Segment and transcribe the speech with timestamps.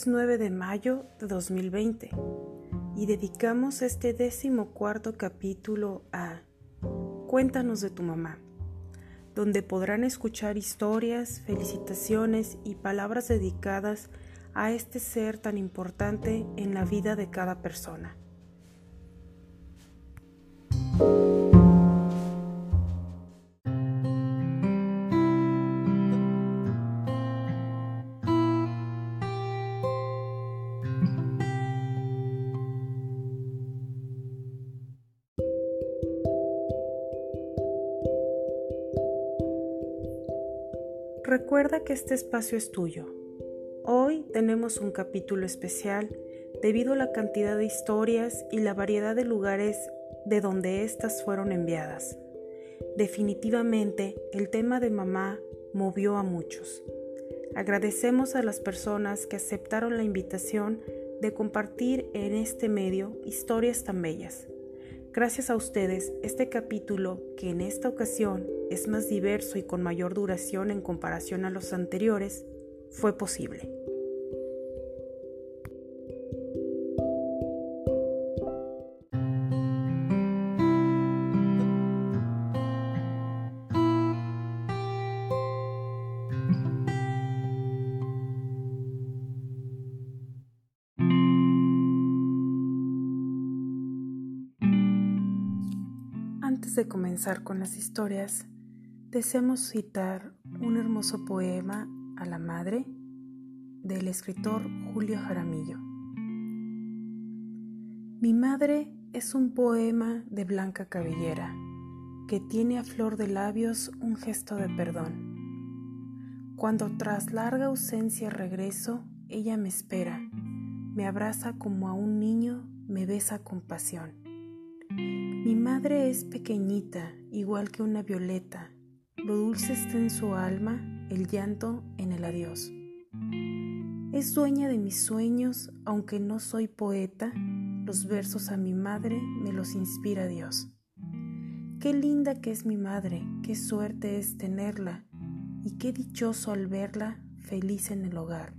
[0.00, 2.08] Es 9 de mayo de 2020
[2.96, 6.40] y dedicamos este décimo cuarto capítulo a
[7.26, 8.38] Cuéntanos de tu mamá,
[9.34, 14.08] donde podrán escuchar historias, felicitaciones y palabras dedicadas
[14.54, 18.16] a este ser tan importante en la vida de cada persona.
[41.60, 43.04] Recuerda que este espacio es tuyo.
[43.84, 46.08] Hoy tenemos un capítulo especial
[46.62, 49.76] debido a la cantidad de historias y la variedad de lugares
[50.24, 52.16] de donde éstas fueron enviadas.
[52.96, 55.38] Definitivamente el tema de mamá
[55.74, 56.82] movió a muchos.
[57.54, 60.80] Agradecemos a las personas que aceptaron la invitación
[61.20, 64.49] de compartir en este medio historias tan bellas.
[65.12, 70.14] Gracias a ustedes, este capítulo, que en esta ocasión es más diverso y con mayor
[70.14, 72.46] duración en comparación a los anteriores,
[72.90, 73.68] fue posible.
[97.20, 98.46] Comenzar con las historias,
[99.10, 101.86] deseamos citar un hermoso poema
[102.16, 102.86] a la madre
[103.82, 104.62] del escritor
[104.94, 105.76] Julio Jaramillo.
[108.22, 111.54] Mi madre es un poema de blanca cabellera
[112.26, 116.54] que tiene a flor de labios un gesto de perdón.
[116.56, 123.04] Cuando tras larga ausencia regreso, ella me espera, me abraza como a un niño, me
[123.04, 124.29] besa con pasión.
[125.42, 128.70] Mi madre es pequeñita, igual que una violeta.
[129.16, 132.70] Lo dulce está en su alma, el llanto en el adiós.
[134.12, 137.32] Es dueña de mis sueños, aunque no soy poeta,
[137.86, 140.68] los versos a mi madre me los inspira Dios.
[141.80, 145.06] Qué linda que es mi madre, qué suerte es tenerla,
[145.64, 148.52] y qué dichoso al verla feliz en el hogar,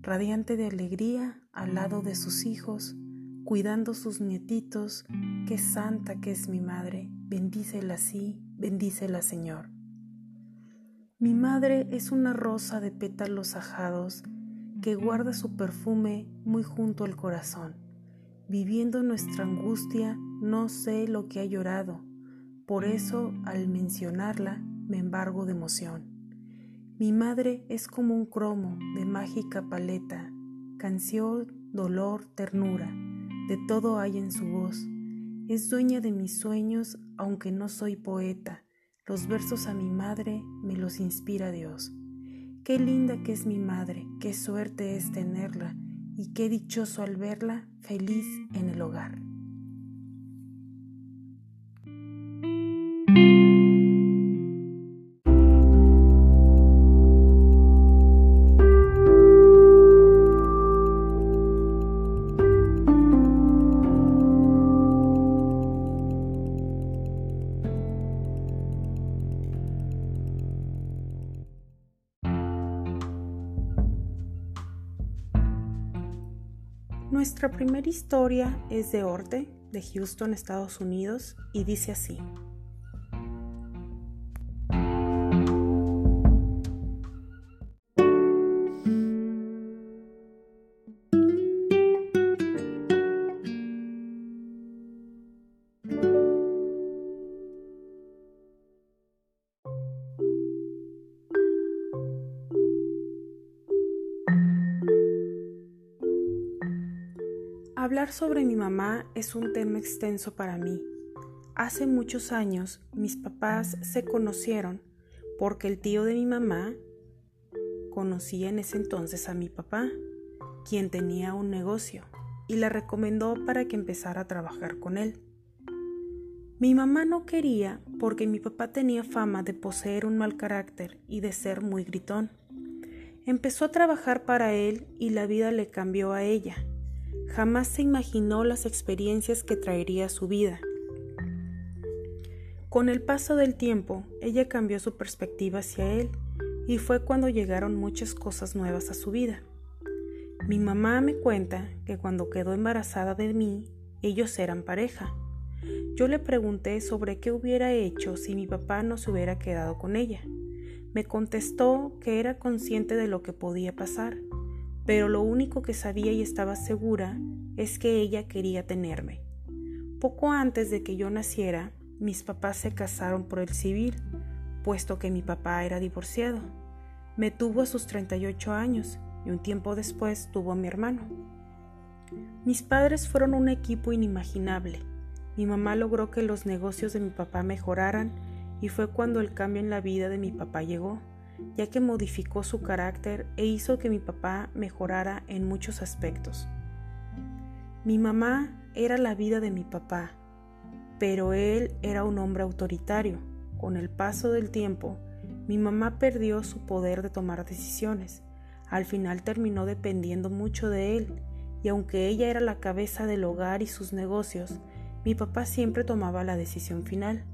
[0.00, 2.96] radiante de alegría al lado de sus hijos,
[3.44, 5.04] cuidando sus nietitos,
[5.46, 9.70] qué santa que es mi madre, bendícela así, bendícela Señor.
[11.18, 14.22] Mi madre es una rosa de pétalos ajados
[14.82, 17.76] que guarda su perfume muy junto al corazón.
[18.48, 22.02] Viviendo nuestra angustia, no sé lo que ha llorado,
[22.66, 26.04] por eso al mencionarla me embargo de emoción.
[26.98, 30.30] Mi madre es como un cromo de mágica paleta,
[30.78, 32.90] canción, dolor, ternura
[33.50, 34.86] de todo hay en su voz.
[35.48, 38.62] Es dueña de mis sueños, aunque no soy poeta.
[39.08, 41.90] Los versos a mi madre me los inspira Dios.
[42.62, 45.74] Qué linda que es mi madre, qué suerte es tenerla,
[46.16, 48.24] y qué dichoso al verla feliz
[48.54, 49.29] en el hogar.
[77.40, 82.18] Nuestra primera historia es de Orte, de Houston, Estados Unidos, y dice así.
[108.10, 110.82] Hablar sobre mi mamá es un tema extenso para mí.
[111.54, 114.82] Hace muchos años mis papás se conocieron
[115.38, 116.74] porque el tío de mi mamá
[117.94, 119.88] conocía en ese entonces a mi papá,
[120.68, 122.02] quien tenía un negocio,
[122.48, 125.20] y la recomendó para que empezara a trabajar con él.
[126.58, 131.20] Mi mamá no quería porque mi papá tenía fama de poseer un mal carácter y
[131.20, 132.32] de ser muy gritón.
[133.24, 136.56] Empezó a trabajar para él y la vida le cambió a ella.
[137.30, 140.60] Jamás se imaginó las experiencias que traería su vida.
[142.68, 146.10] Con el paso del tiempo, ella cambió su perspectiva hacia él
[146.66, 149.42] y fue cuando llegaron muchas cosas nuevas a su vida.
[150.48, 153.64] Mi mamá me cuenta que cuando quedó embarazada de mí,
[154.02, 155.14] ellos eran pareja.
[155.94, 159.94] Yo le pregunté sobre qué hubiera hecho si mi papá no se hubiera quedado con
[159.94, 160.20] ella.
[160.94, 164.16] Me contestó que era consciente de lo que podía pasar,
[164.86, 167.18] pero lo único que sabía y estaba segura
[167.56, 169.20] es que ella quería tenerme.
[170.00, 173.94] Poco antes de que yo naciera, mis papás se casaron por el civil,
[174.64, 176.40] puesto que mi papá era divorciado.
[177.16, 181.02] Me tuvo a sus 38 años y un tiempo después tuvo a mi hermano.
[182.44, 184.80] Mis padres fueron un equipo inimaginable.
[185.36, 188.12] Mi mamá logró que los negocios de mi papá mejoraran
[188.60, 191.00] y fue cuando el cambio en la vida de mi papá llegó,
[191.56, 196.48] ya que modificó su carácter e hizo que mi papá mejorara en muchos aspectos.
[197.84, 200.12] Mi mamá era la vida de mi papá,
[200.98, 203.18] pero él era un hombre autoritario.
[203.58, 204.98] Con el paso del tiempo,
[205.48, 208.22] mi mamá perdió su poder de tomar decisiones.
[208.68, 211.20] Al final terminó dependiendo mucho de él,
[211.62, 214.60] y aunque ella era la cabeza del hogar y sus negocios,
[215.04, 217.24] mi papá siempre tomaba la decisión final.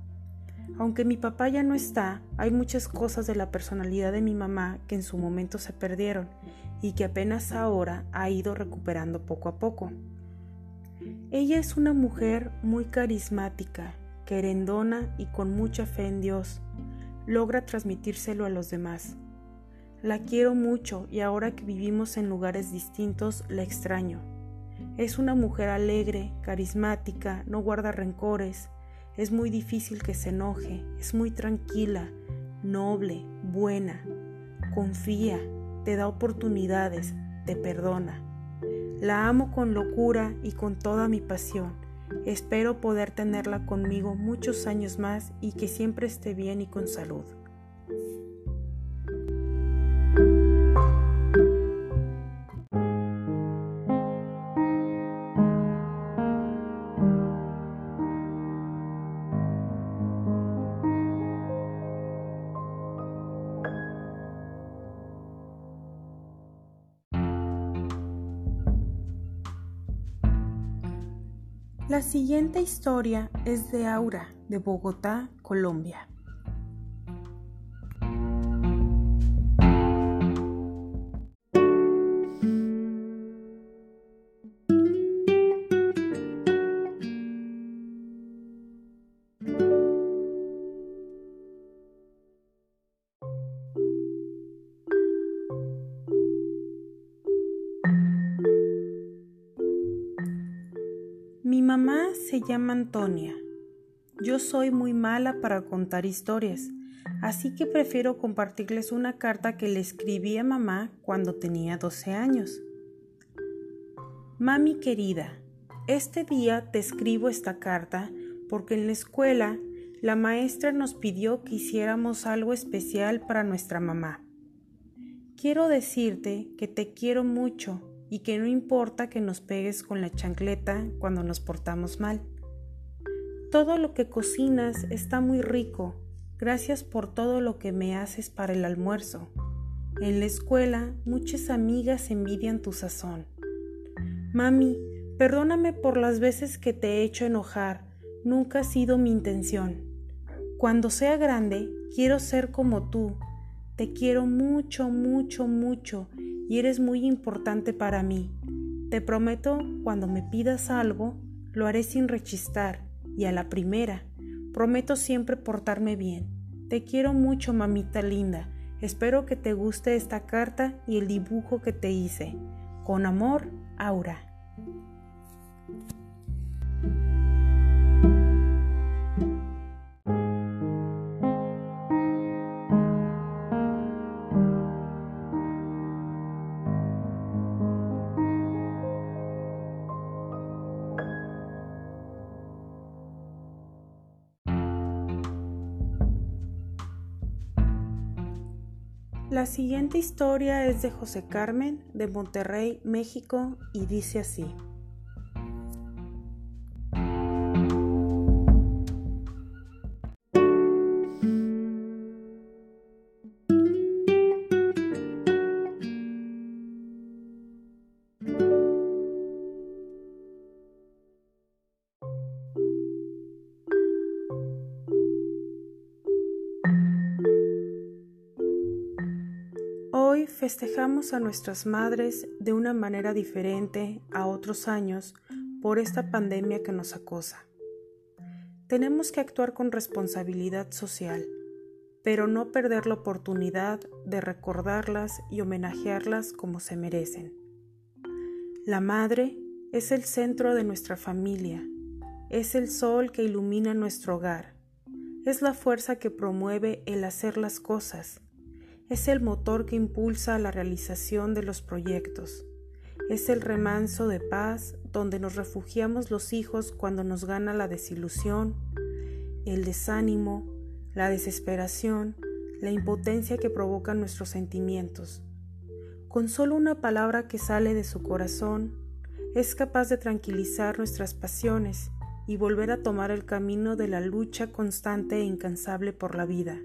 [0.79, 4.79] Aunque mi papá ya no está, hay muchas cosas de la personalidad de mi mamá
[4.87, 6.29] que en su momento se perdieron
[6.83, 9.93] y que apenas ahora ha ido recuperando poco a poco.
[11.31, 13.95] Ella es una mujer muy carismática,
[14.27, 16.61] querendona y con mucha fe en Dios.
[17.27, 19.17] Logra transmitírselo a los demás.
[20.03, 24.21] La quiero mucho y ahora que vivimos en lugares distintos la extraño.
[24.99, 28.69] Es una mujer alegre, carismática, no guarda rencores,
[29.17, 32.11] es muy difícil que se enoje, es muy tranquila,
[32.63, 34.05] noble, buena,
[34.75, 35.41] confía,
[35.85, 37.15] te da oportunidades,
[37.47, 38.23] te perdona.
[39.01, 41.75] La amo con locura y con toda mi pasión.
[42.25, 47.25] Espero poder tenerla conmigo muchos años más y que siempre esté bien y con salud.
[72.17, 76.09] Siguiente historia es de Aura, de Bogotá, Colombia.
[102.57, 103.35] Antonia.
[104.23, 106.71] Yo soy muy mala para contar historias,
[107.21, 112.63] así que prefiero compartirles una carta que le escribí a mamá cuando tenía 12 años.
[114.39, 115.39] Mami querida,
[115.87, 118.11] este día te escribo esta carta
[118.49, 119.59] porque en la escuela
[120.01, 124.25] la maestra nos pidió que hiciéramos algo especial para nuestra mamá.
[125.37, 130.11] Quiero decirte que te quiero mucho y que no importa que nos pegues con la
[130.11, 132.23] chancleta cuando nos portamos mal.
[133.51, 135.95] Todo lo que cocinas está muy rico.
[136.37, 139.29] Gracias por todo lo que me haces para el almuerzo.
[140.01, 143.25] En la escuela muchas amigas envidian tu sazón.
[144.35, 144.77] Mami,
[145.17, 147.87] perdóname por las veces que te he hecho enojar.
[148.25, 149.77] Nunca ha sido mi intención.
[150.59, 153.17] Cuando sea grande, quiero ser como tú.
[153.77, 156.09] Te quiero mucho, mucho, mucho
[156.49, 158.33] y eres muy importante para mí.
[158.91, 161.15] Te prometo, cuando me pidas algo,
[161.53, 162.86] lo haré sin rechistar
[163.17, 164.05] y a la primera.
[164.53, 166.29] Prometo siempre portarme bien.
[166.69, 168.49] Te quiero mucho, mamita linda.
[168.81, 172.37] Espero que te guste esta carta y el dibujo que te hice.
[172.85, 174.36] Con amor, Aura.
[199.47, 204.45] La siguiente historia es de José Carmen de Monterrey, México, y dice así.
[230.47, 235.13] Festejamos a nuestras madres de una manera diferente a otros años
[235.61, 237.45] por esta pandemia que nos acosa.
[238.69, 241.27] Tenemos que actuar con responsabilidad social,
[242.05, 247.35] pero no perder la oportunidad de recordarlas y homenajearlas como se merecen.
[248.65, 249.37] La madre
[249.73, 251.61] es el centro de nuestra familia,
[252.31, 254.55] es el sol que ilumina nuestro hogar,
[255.25, 258.21] es la fuerza que promueve el hacer las cosas,
[258.89, 262.45] es el motor que impulsa la realización de los proyectos.
[263.09, 268.55] Es el remanso de paz donde nos refugiamos los hijos cuando nos gana la desilusión,
[269.45, 270.47] el desánimo,
[270.95, 272.17] la desesperación,
[272.61, 275.23] la impotencia que provocan nuestros sentimientos.
[276.09, 278.73] Con solo una palabra que sale de su corazón,
[279.35, 281.91] es capaz de tranquilizar nuestras pasiones
[282.27, 286.59] y volver a tomar el camino de la lucha constante e incansable por la vida.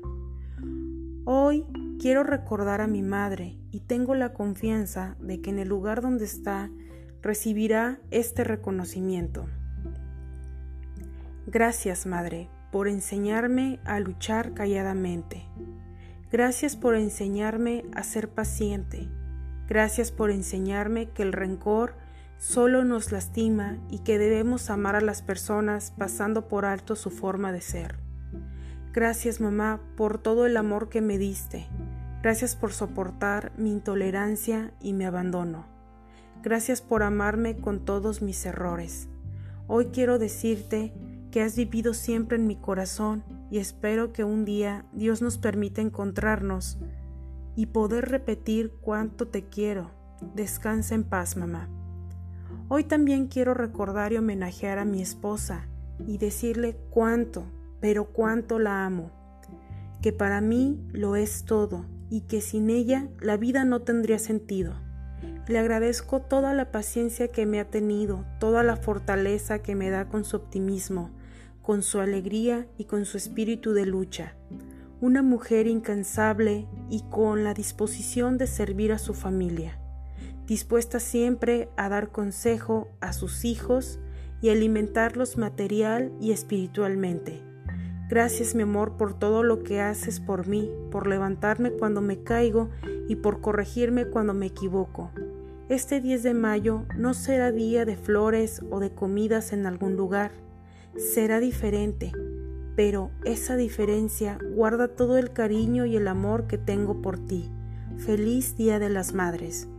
[1.25, 1.65] Hoy
[2.01, 6.25] Quiero recordar a mi madre y tengo la confianza de que en el lugar donde
[6.25, 6.71] está
[7.21, 9.45] recibirá este reconocimiento.
[11.45, 15.45] Gracias, Madre, por enseñarme a luchar calladamente.
[16.31, 19.07] Gracias por enseñarme a ser paciente.
[19.67, 21.93] Gracias por enseñarme que el rencor
[22.39, 27.51] solo nos lastima y que debemos amar a las personas pasando por alto su forma
[27.51, 27.99] de ser.
[28.91, 31.67] Gracias mamá por todo el amor que me diste.
[32.21, 35.65] Gracias por soportar mi intolerancia y mi abandono.
[36.43, 39.09] Gracias por amarme con todos mis errores.
[39.65, 40.93] Hoy quiero decirte
[41.31, 45.81] que has vivido siempre en mi corazón y espero que un día Dios nos permita
[45.81, 46.77] encontrarnos
[47.55, 49.89] y poder repetir cuánto te quiero.
[50.35, 51.69] Descansa en paz, mamá.
[52.67, 55.67] Hoy también quiero recordar y homenajear a mi esposa
[56.05, 57.45] y decirle cuánto,
[57.79, 59.09] pero cuánto la amo,
[60.03, 64.75] que para mí lo es todo y que sin ella la vida no tendría sentido.
[65.47, 70.09] Le agradezco toda la paciencia que me ha tenido, toda la fortaleza que me da
[70.09, 71.09] con su optimismo,
[71.61, 74.35] con su alegría y con su espíritu de lucha.
[74.99, 79.79] Una mujer incansable y con la disposición de servir a su familia,
[80.45, 83.99] dispuesta siempre a dar consejo a sus hijos
[84.41, 87.50] y alimentarlos material y espiritualmente
[88.11, 92.67] Gracias mi amor por todo lo que haces por mí, por levantarme cuando me caigo
[93.07, 95.11] y por corregirme cuando me equivoco.
[95.69, 100.31] Este 10 de mayo no será día de flores o de comidas en algún lugar.
[100.97, 102.11] Será diferente,
[102.75, 107.49] pero esa diferencia guarda todo el cariño y el amor que tengo por ti.
[107.95, 109.69] Feliz Día de las Madres.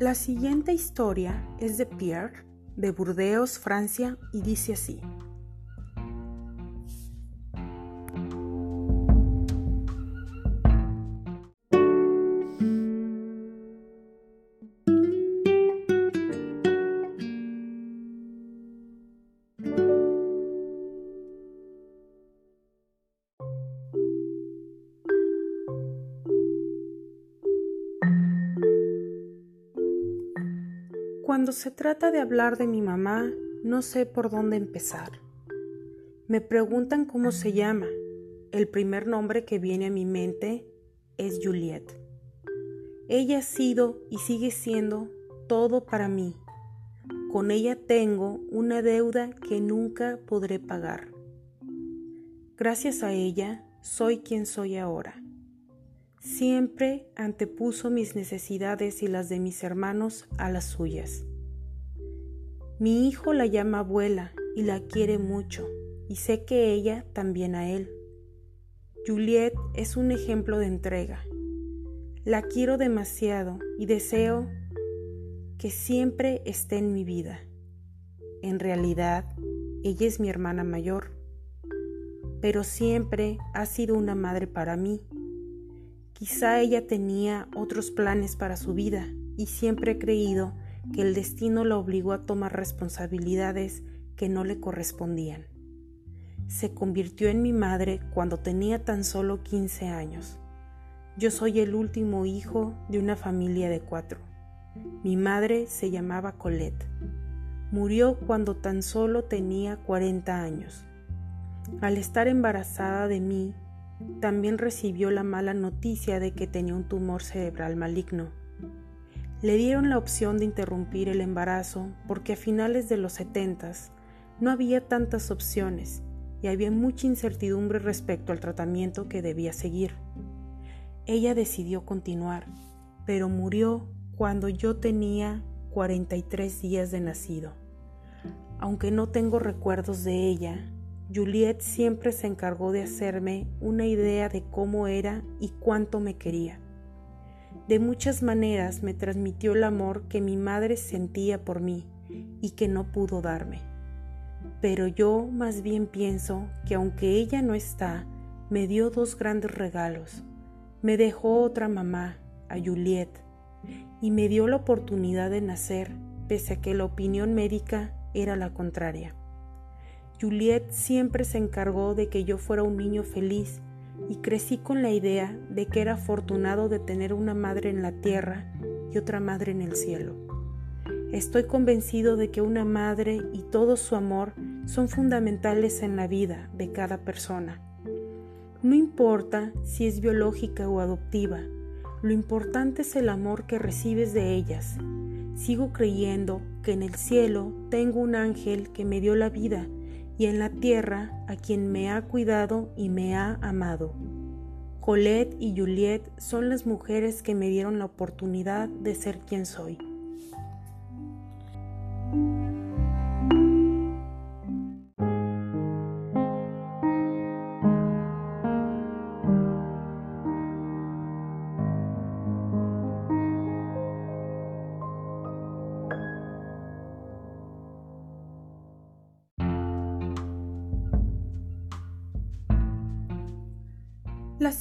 [0.00, 4.98] La siguiente historia es de Pierre, de Burdeos, Francia, y dice así.
[31.50, 33.28] Cuando se trata de hablar de mi mamá,
[33.64, 35.20] no sé por dónde empezar.
[36.28, 37.88] Me preguntan cómo se llama.
[38.52, 40.64] El primer nombre que viene a mi mente
[41.16, 41.98] es Juliet.
[43.08, 45.10] Ella ha sido y sigue siendo
[45.48, 46.36] todo para mí.
[47.32, 51.08] Con ella tengo una deuda que nunca podré pagar.
[52.56, 55.20] Gracias a ella soy quien soy ahora.
[56.20, 61.24] Siempre antepuso mis necesidades y las de mis hermanos a las suyas.
[62.80, 65.68] Mi hijo la llama abuela y la quiere mucho,
[66.08, 67.90] y sé que ella también a él.
[69.06, 71.22] Juliet es un ejemplo de entrega.
[72.24, 74.48] La quiero demasiado y deseo
[75.58, 77.40] que siempre esté en mi vida.
[78.40, 79.26] en realidad,
[79.84, 81.10] ella es mi hermana mayor,
[82.40, 85.02] pero siempre ha sido una madre para mí.
[86.14, 89.06] Quizá ella tenía otros planes para su vida
[89.36, 90.54] y siempre he creído
[90.92, 93.82] que el destino la obligó a tomar responsabilidades
[94.16, 95.46] que no le correspondían.
[96.48, 100.38] Se convirtió en mi madre cuando tenía tan solo 15 años.
[101.16, 104.20] Yo soy el último hijo de una familia de cuatro.
[105.04, 106.86] Mi madre se llamaba Colette.
[107.70, 110.84] Murió cuando tan solo tenía 40 años.
[111.80, 113.54] Al estar embarazada de mí,
[114.20, 118.30] también recibió la mala noticia de que tenía un tumor cerebral maligno.
[119.42, 123.90] Le dieron la opción de interrumpir el embarazo porque a finales de los setentas
[124.38, 126.02] no había tantas opciones
[126.42, 129.94] y había mucha incertidumbre respecto al tratamiento que debía seguir.
[131.06, 132.46] Ella decidió continuar,
[133.06, 137.54] pero murió cuando yo tenía 43 días de nacido.
[138.58, 140.70] Aunque no tengo recuerdos de ella,
[141.12, 146.59] Juliet siempre se encargó de hacerme una idea de cómo era y cuánto me quería.
[147.70, 151.86] De muchas maneras me transmitió el amor que mi madre sentía por mí
[152.40, 153.60] y que no pudo darme.
[154.60, 158.08] Pero yo más bien pienso que aunque ella no está,
[158.50, 160.24] me dio dos grandes regalos.
[160.82, 163.22] Me dejó otra mamá, a Juliet,
[164.00, 165.92] y me dio la oportunidad de nacer,
[166.26, 169.14] pese a que la opinión médica era la contraria.
[170.20, 173.60] Juliet siempre se encargó de que yo fuera un niño feliz
[174.08, 177.92] y crecí con la idea de que era afortunado de tener una madre en la
[177.92, 178.52] tierra
[178.92, 180.14] y otra madre en el cielo.
[181.12, 184.32] Estoy convencido de que una madre y todo su amor
[184.66, 187.60] son fundamentales en la vida de cada persona.
[188.62, 191.40] No importa si es biológica o adoptiva,
[192.02, 194.76] lo importante es el amor que recibes de ellas.
[195.34, 199.66] Sigo creyendo que en el cielo tengo un ángel que me dio la vida
[200.20, 203.94] y en la tierra a quien me ha cuidado y me ha amado.
[204.78, 209.78] Colette y Juliet son las mujeres que me dieron la oportunidad de ser quien soy.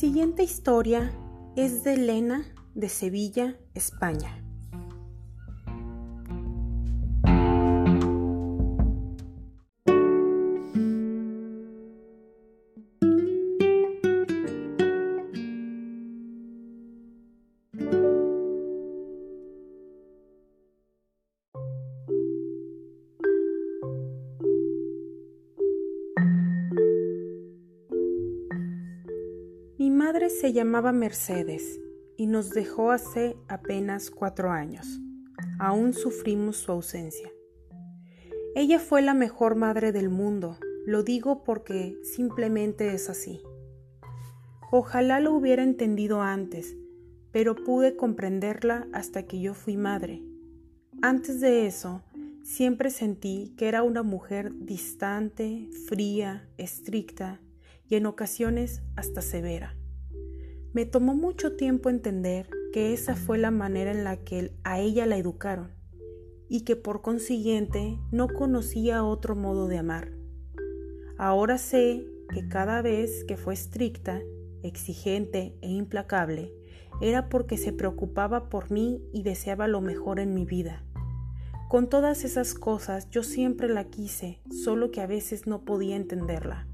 [0.10, 1.12] Siguiente historia
[1.56, 2.44] es de Elena
[2.74, 4.44] de Sevilla, España.
[30.30, 31.80] Se llamaba Mercedes
[32.16, 35.00] y nos dejó hace apenas cuatro años.
[35.60, 37.30] Aún sufrimos su ausencia.
[38.56, 43.42] Ella fue la mejor madre del mundo, lo digo porque simplemente es así.
[44.72, 46.76] Ojalá lo hubiera entendido antes,
[47.32, 50.22] pero pude comprenderla hasta que yo fui madre.
[51.02, 52.04] Antes de eso,
[52.44, 57.40] siempre sentí que era una mujer distante, fría, estricta
[57.88, 59.79] y en ocasiones hasta severa.
[60.80, 65.06] Me tomó mucho tiempo entender que esa fue la manera en la que a ella
[65.06, 65.74] la educaron
[66.48, 70.14] y que por consiguiente no conocía otro modo de amar.
[71.18, 74.22] Ahora sé que cada vez que fue estricta,
[74.64, 76.54] exigente e implacable,
[77.02, 80.86] era porque se preocupaba por mí y deseaba lo mejor en mi vida.
[81.68, 86.70] Con todas esas cosas yo siempre la quise, solo que a veces no podía entenderla.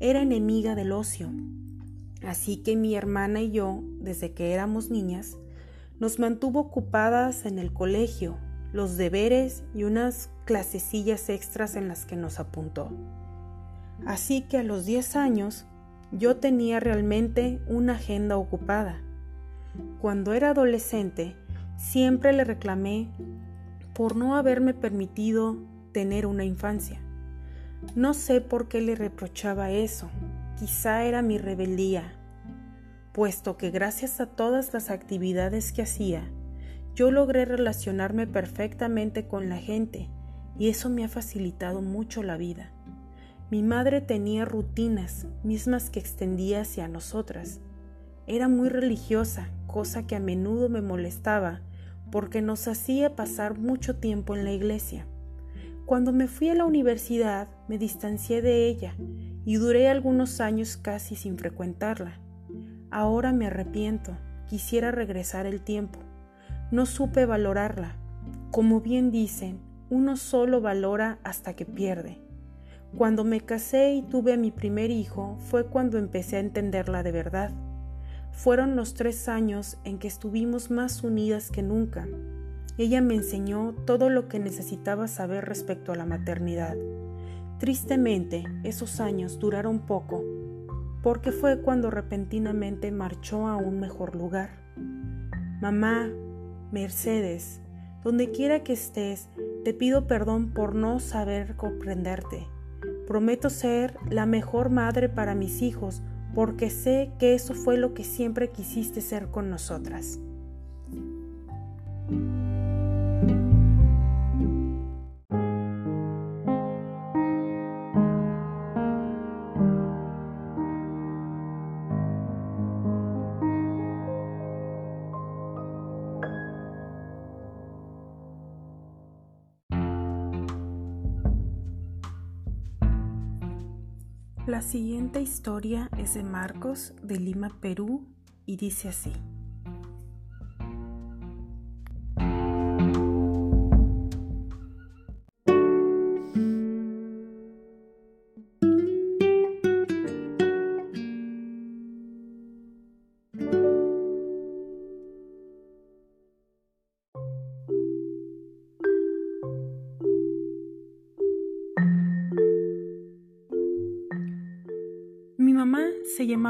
[0.00, 1.30] Era enemiga del ocio,
[2.26, 5.36] Así que mi hermana y yo, desde que éramos niñas,
[6.00, 8.36] nos mantuvo ocupadas en el colegio,
[8.72, 12.90] los deberes y unas clasecillas extras en las que nos apuntó.
[14.06, 15.66] Así que a los 10 años
[16.12, 19.00] yo tenía realmente una agenda ocupada.
[20.00, 21.36] Cuando era adolescente,
[21.76, 23.08] siempre le reclamé
[23.94, 25.56] por no haberme permitido
[25.92, 27.00] tener una infancia.
[27.94, 30.10] No sé por qué le reprochaba eso,
[30.58, 32.12] Quizá era mi rebeldía,
[33.12, 36.30] puesto que gracias a todas las actividades que hacía,
[36.94, 40.10] yo logré relacionarme perfectamente con la gente
[40.56, 42.70] y eso me ha facilitado mucho la vida.
[43.50, 47.60] Mi madre tenía rutinas mismas que extendía hacia nosotras.
[48.28, 51.62] Era muy religiosa, cosa que a menudo me molestaba
[52.12, 55.04] porque nos hacía pasar mucho tiempo en la iglesia.
[55.84, 58.94] Cuando me fui a la universidad me distancié de ella
[59.44, 62.20] y duré algunos años casi sin frecuentarla.
[62.90, 64.16] Ahora me arrepiento,
[64.48, 65.98] quisiera regresar el tiempo.
[66.70, 67.96] No supe valorarla.
[68.50, 72.18] Como bien dicen, uno solo valora hasta que pierde.
[72.96, 77.12] Cuando me casé y tuve a mi primer hijo fue cuando empecé a entenderla de
[77.12, 77.50] verdad.
[78.30, 82.06] Fueron los tres años en que estuvimos más unidas que nunca.
[82.78, 86.76] Ella me enseñó todo lo que necesitaba saber respecto a la maternidad.
[87.58, 90.22] Tristemente, esos años duraron poco,
[91.02, 94.50] porque fue cuando repentinamente marchó a un mejor lugar.
[95.60, 96.10] Mamá,
[96.72, 97.60] Mercedes,
[98.02, 99.28] donde quiera que estés,
[99.64, 102.46] te pido perdón por no saber comprenderte.
[103.06, 106.02] Prometo ser la mejor madre para mis hijos
[106.34, 110.18] porque sé que eso fue lo que siempre quisiste ser con nosotras.
[134.46, 138.06] La siguiente historia es de Marcos de Lima, Perú,
[138.44, 139.10] y dice así.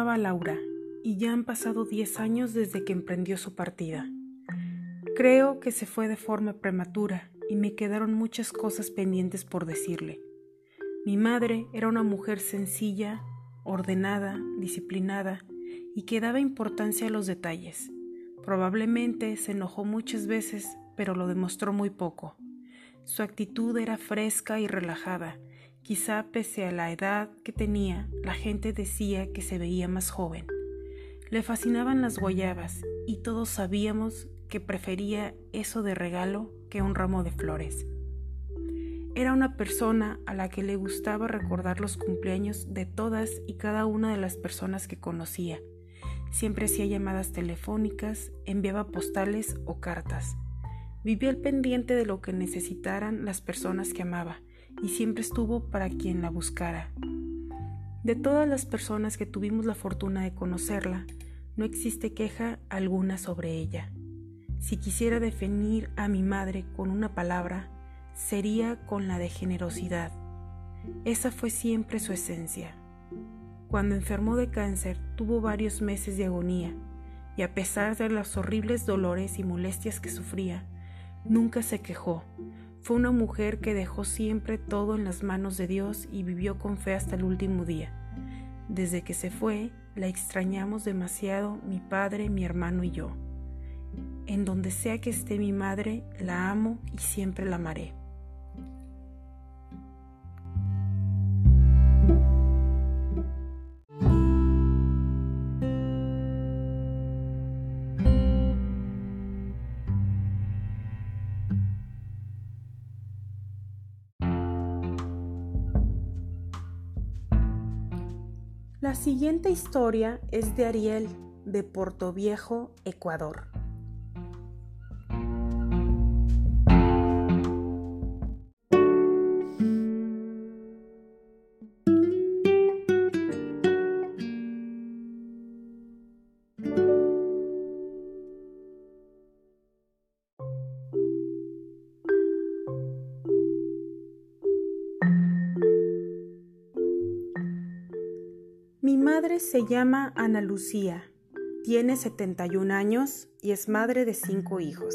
[0.04, 0.58] Laura
[1.02, 4.06] y ya han pasado 10 años desde que emprendió su partida.
[5.16, 10.20] Creo que se fue de forma prematura y me quedaron muchas cosas pendientes por decirle.
[11.06, 13.22] Mi madre era una mujer sencilla,
[13.64, 15.44] ordenada, disciplinada
[15.94, 17.90] y que daba importancia a los detalles.
[18.44, 22.36] Probablemente se enojó muchas veces, pero lo demostró muy poco.
[23.04, 25.38] Su actitud era fresca y relajada
[25.84, 30.46] Quizá pese a la edad que tenía, la gente decía que se veía más joven.
[31.28, 37.22] Le fascinaban las guayabas y todos sabíamos que prefería eso de regalo que un ramo
[37.22, 37.86] de flores.
[39.14, 43.84] Era una persona a la que le gustaba recordar los cumpleaños de todas y cada
[43.84, 45.60] una de las personas que conocía.
[46.30, 50.34] Siempre hacía llamadas telefónicas, enviaba postales o cartas.
[51.04, 54.40] Vivía al pendiente de lo que necesitaran las personas que amaba
[54.82, 56.90] y siempre estuvo para quien la buscara.
[58.02, 61.06] De todas las personas que tuvimos la fortuna de conocerla,
[61.56, 63.90] no existe queja alguna sobre ella.
[64.58, 67.68] Si quisiera definir a mi madre con una palabra,
[68.14, 70.12] sería con la de generosidad.
[71.04, 72.74] Esa fue siempre su esencia.
[73.68, 76.74] Cuando enfermó de cáncer tuvo varios meses de agonía
[77.36, 80.64] y a pesar de los horribles dolores y molestias que sufría,
[81.24, 82.22] nunca se quejó,
[82.84, 86.76] fue una mujer que dejó siempre todo en las manos de Dios y vivió con
[86.76, 87.90] fe hasta el último día.
[88.68, 93.16] Desde que se fue, la extrañamos demasiado mi padre, mi hermano y yo.
[94.26, 97.94] En donde sea que esté mi madre, la amo y siempre la amaré.
[118.94, 121.08] La siguiente historia es de Ariel,
[121.44, 123.53] de Puerto Viejo, Ecuador.
[149.40, 151.10] Se llama Ana Lucía,
[151.64, 154.94] tiene 71 años y es madre de cinco hijos.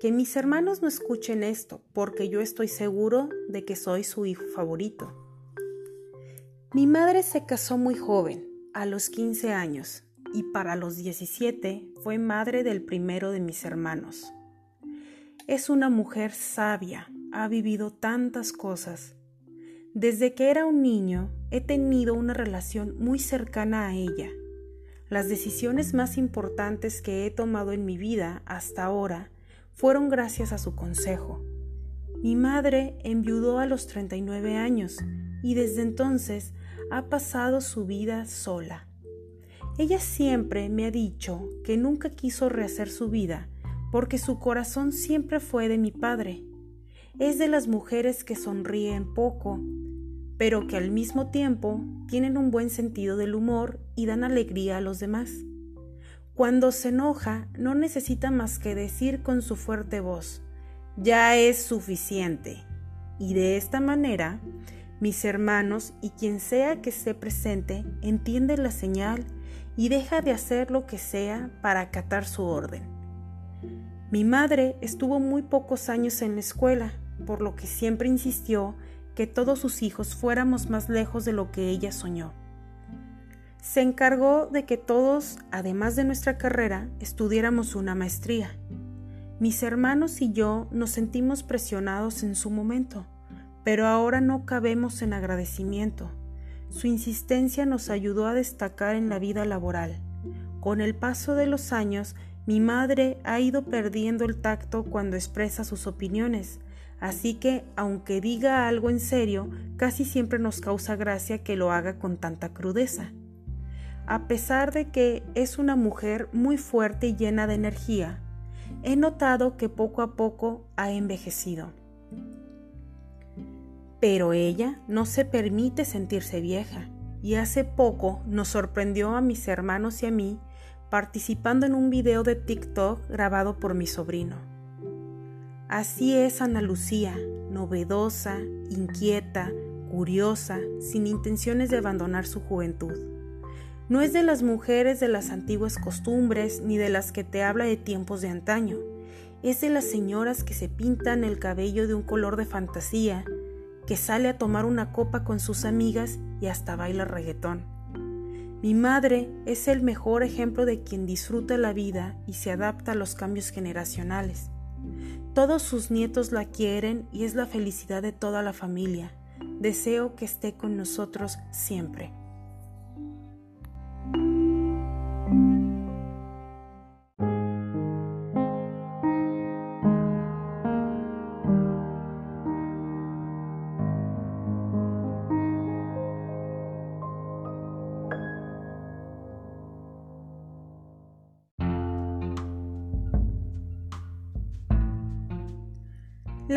[0.00, 4.44] Que mis hermanos no escuchen esto porque yo estoy seguro de que soy su hijo
[4.54, 5.12] favorito.
[6.74, 10.04] Mi madre se casó muy joven, a los 15 años,
[10.34, 14.32] y para los 17 fue madre del primero de mis hermanos.
[15.46, 19.16] Es una mujer sabia, ha vivido tantas cosas.
[19.94, 24.30] Desde que era un niño he tenido una relación muy cercana a ella.
[25.08, 29.30] Las decisiones más importantes que he tomado en mi vida hasta ahora
[29.72, 31.42] fueron gracias a su consejo.
[32.22, 34.98] Mi madre enviudó a los 39 años
[35.42, 36.52] y desde entonces
[36.90, 38.86] ha pasado su vida sola.
[39.78, 43.48] Ella siempre me ha dicho que nunca quiso rehacer su vida
[43.90, 46.42] porque su corazón siempre fue de mi padre.
[47.18, 49.60] Es de las mujeres que sonríen poco,
[50.36, 54.80] pero que al mismo tiempo tienen un buen sentido del humor y dan alegría a
[54.80, 55.32] los demás.
[56.34, 60.42] Cuando se enoja no necesita más que decir con su fuerte voz,
[60.96, 62.62] ya es suficiente.
[63.18, 64.40] Y de esta manera,
[65.00, 69.24] mis hermanos y quien sea que esté presente entiende la señal
[69.76, 72.84] y deja de hacer lo que sea para acatar su orden.
[74.12, 76.92] Mi madre estuvo muy pocos años en la escuela,
[77.28, 78.74] por lo que siempre insistió
[79.14, 82.32] que todos sus hijos fuéramos más lejos de lo que ella soñó.
[83.60, 88.56] Se encargó de que todos, además de nuestra carrera, estudiáramos una maestría.
[89.40, 93.06] Mis hermanos y yo nos sentimos presionados en su momento,
[93.62, 96.10] pero ahora no cabemos en agradecimiento.
[96.70, 100.00] Su insistencia nos ayudó a destacar en la vida laboral.
[100.60, 105.62] Con el paso de los años, mi madre ha ido perdiendo el tacto cuando expresa
[105.62, 106.60] sus opiniones,
[107.00, 111.98] así que, aunque diga algo en serio, casi siempre nos causa gracia que lo haga
[111.98, 113.12] con tanta crudeza.
[114.06, 118.20] A pesar de que es una mujer muy fuerte y llena de energía,
[118.82, 121.72] he notado que poco a poco ha envejecido.
[124.00, 126.88] Pero ella no se permite sentirse vieja
[127.22, 130.38] y hace poco nos sorprendió a mis hermanos y a mí
[130.88, 134.47] participando en un video de TikTok grabado por mi sobrino.
[135.68, 137.14] Así es Ana Lucía,
[137.50, 138.38] novedosa,
[138.70, 139.52] inquieta,
[139.90, 142.94] curiosa, sin intenciones de abandonar su juventud.
[143.90, 147.66] No es de las mujeres de las antiguas costumbres ni de las que te habla
[147.66, 148.78] de tiempos de antaño.
[149.42, 153.26] Es de las señoras que se pintan el cabello de un color de fantasía,
[153.86, 157.66] que sale a tomar una copa con sus amigas y hasta baila reggaetón.
[158.62, 162.94] Mi madre es el mejor ejemplo de quien disfruta la vida y se adapta a
[162.94, 164.50] los cambios generacionales.
[165.38, 169.12] Todos sus nietos la quieren y es la felicidad de toda la familia.
[169.60, 172.12] Deseo que esté con nosotros siempre.